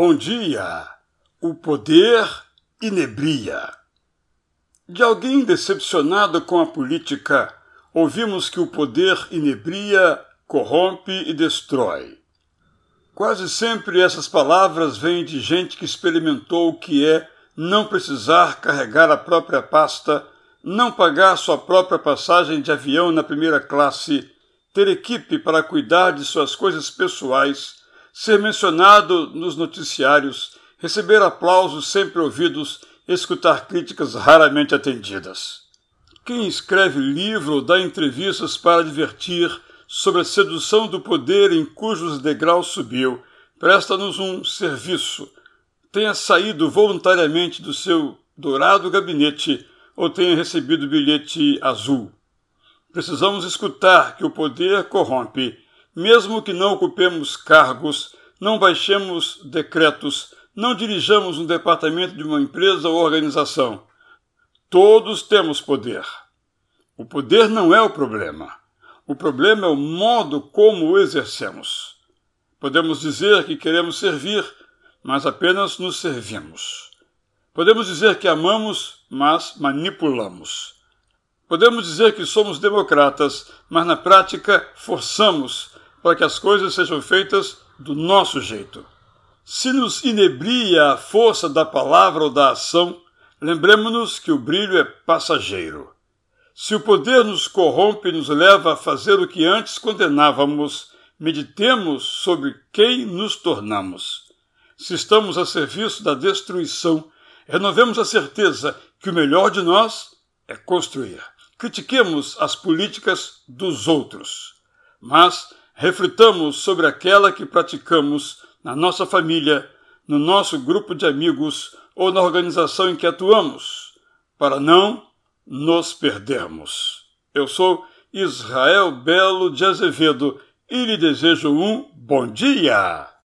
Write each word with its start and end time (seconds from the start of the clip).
Bom 0.00 0.14
dia! 0.14 0.86
O 1.42 1.56
poder 1.56 2.24
inebria. 2.80 3.68
De 4.88 5.02
alguém 5.02 5.44
decepcionado 5.44 6.40
com 6.42 6.60
a 6.60 6.66
política, 6.66 7.52
ouvimos 7.92 8.48
que 8.48 8.60
o 8.60 8.68
poder 8.68 9.18
inebria, 9.32 10.24
corrompe 10.46 11.10
e 11.10 11.34
destrói. 11.34 12.16
Quase 13.12 13.48
sempre 13.48 14.00
essas 14.00 14.28
palavras 14.28 14.96
vêm 14.96 15.24
de 15.24 15.40
gente 15.40 15.76
que 15.76 15.84
experimentou 15.84 16.68
o 16.68 16.78
que 16.78 17.04
é 17.04 17.28
não 17.56 17.84
precisar 17.84 18.60
carregar 18.60 19.10
a 19.10 19.16
própria 19.16 19.60
pasta, 19.60 20.24
não 20.62 20.92
pagar 20.92 21.34
sua 21.34 21.58
própria 21.58 21.98
passagem 21.98 22.62
de 22.62 22.70
avião 22.70 23.10
na 23.10 23.24
primeira 23.24 23.58
classe, 23.58 24.30
ter 24.72 24.86
equipe 24.86 25.40
para 25.40 25.60
cuidar 25.60 26.12
de 26.12 26.24
suas 26.24 26.54
coisas 26.54 26.88
pessoais 26.88 27.77
ser 28.12 28.38
mencionado 28.38 29.28
nos 29.28 29.56
noticiários, 29.56 30.56
receber 30.78 31.22
aplausos 31.22 31.88
sempre 31.88 32.20
ouvidos, 32.20 32.80
escutar 33.06 33.66
críticas 33.66 34.14
raramente 34.14 34.74
atendidas. 34.74 35.62
Quem 36.24 36.46
escreve 36.46 36.98
livro 36.98 37.54
ou 37.54 37.60
dá 37.62 37.80
entrevistas 37.80 38.56
para 38.56 38.84
divertir 38.84 39.50
sobre 39.86 40.20
a 40.20 40.24
sedução 40.24 40.86
do 40.86 41.00
poder 41.00 41.52
em 41.52 41.64
cujos 41.64 42.18
degraus 42.18 42.66
subiu, 42.68 43.22
presta-nos 43.58 44.18
um 44.18 44.44
serviço. 44.44 45.30
Tenha 45.90 46.12
saído 46.12 46.68
voluntariamente 46.70 47.62
do 47.62 47.72
seu 47.72 48.18
dourado 48.36 48.90
gabinete 48.90 49.66
ou 49.96 50.10
tenha 50.10 50.36
recebido 50.36 50.86
bilhete 50.86 51.58
azul. 51.62 52.12
Precisamos 52.92 53.44
escutar 53.44 54.16
que 54.16 54.24
o 54.24 54.30
poder 54.30 54.84
corrompe 54.84 55.58
mesmo 55.98 56.40
que 56.40 56.52
não 56.52 56.74
ocupemos 56.74 57.36
cargos, 57.36 58.14
não 58.40 58.56
baixemos 58.56 59.40
decretos, 59.44 60.32
não 60.54 60.72
dirijamos 60.72 61.38
um 61.38 61.44
departamento 61.44 62.14
de 62.14 62.22
uma 62.22 62.40
empresa 62.40 62.88
ou 62.88 63.02
organização. 63.02 63.82
Todos 64.70 65.22
temos 65.22 65.60
poder. 65.60 66.04
O 66.96 67.04
poder 67.04 67.48
não 67.48 67.74
é 67.74 67.82
o 67.82 67.90
problema. 67.90 68.54
O 69.08 69.16
problema 69.16 69.66
é 69.66 69.70
o 69.70 69.74
modo 69.74 70.40
como 70.40 70.88
o 70.88 70.98
exercemos. 71.00 71.96
Podemos 72.60 73.00
dizer 73.00 73.44
que 73.44 73.56
queremos 73.56 73.98
servir, 73.98 74.44
mas 75.02 75.26
apenas 75.26 75.78
nos 75.78 75.96
servimos. 75.96 76.92
Podemos 77.52 77.88
dizer 77.88 78.20
que 78.20 78.28
amamos, 78.28 79.04
mas 79.10 79.54
manipulamos. 79.56 80.76
Podemos 81.48 81.86
dizer 81.86 82.14
que 82.14 82.24
somos 82.24 82.60
democratas, 82.60 83.50
mas 83.68 83.84
na 83.84 83.96
prática 83.96 84.70
forçamos 84.76 85.76
para 86.02 86.16
que 86.16 86.24
as 86.24 86.38
coisas 86.38 86.74
sejam 86.74 87.02
feitas 87.02 87.58
do 87.78 87.94
nosso 87.94 88.40
jeito. 88.40 88.84
Se 89.44 89.72
nos 89.72 90.04
inebria 90.04 90.92
a 90.92 90.96
força 90.96 91.48
da 91.48 91.64
palavra 91.64 92.24
ou 92.24 92.30
da 92.30 92.50
ação, 92.50 93.00
lembremos-nos 93.40 94.18
que 94.18 94.30
o 94.30 94.38
brilho 94.38 94.76
é 94.76 94.84
passageiro. 94.84 95.90
Se 96.54 96.74
o 96.74 96.80
poder 96.80 97.24
nos 97.24 97.48
corrompe 97.48 98.08
e 98.08 98.12
nos 98.12 98.28
leva 98.28 98.72
a 98.72 98.76
fazer 98.76 99.18
o 99.20 99.28
que 99.28 99.44
antes 99.44 99.78
condenávamos, 99.78 100.90
meditemos 101.18 102.04
sobre 102.04 102.54
quem 102.72 103.06
nos 103.06 103.36
tornamos. 103.36 104.24
Se 104.76 104.94
estamos 104.94 105.38
a 105.38 105.46
serviço 105.46 106.02
da 106.02 106.14
destruição, 106.14 107.10
renovemos 107.46 107.98
a 107.98 108.04
certeza 108.04 108.78
que 109.00 109.10
o 109.10 109.14
melhor 109.14 109.50
de 109.50 109.62
nós 109.62 110.10
é 110.46 110.56
construir. 110.56 111.20
Critiquemos 111.56 112.36
as 112.38 112.54
políticas 112.54 113.42
dos 113.48 113.88
outros, 113.88 114.54
mas 115.00 115.52
reflitamos 115.78 116.56
sobre 116.56 116.88
aquela 116.88 117.30
que 117.30 117.46
praticamos 117.46 118.42
na 118.64 118.74
nossa 118.74 119.06
família, 119.06 119.70
no 120.08 120.18
nosso 120.18 120.58
grupo 120.58 120.92
de 120.92 121.06
amigos 121.06 121.76
ou 121.94 122.12
na 122.12 122.20
organização 122.20 122.90
em 122.90 122.96
que 122.96 123.06
atuamos, 123.06 123.92
para 124.36 124.58
não 124.58 125.06
nos 125.46 125.94
perdermos. 125.94 127.04
Eu 127.32 127.46
sou 127.46 127.86
Israel 128.12 128.90
Belo 128.90 129.52
de 129.52 129.64
Azevedo 129.64 130.40
e 130.68 130.84
lhe 130.84 130.96
desejo 130.96 131.52
um 131.52 131.88
bom 131.94 132.26
dia! 132.26 133.08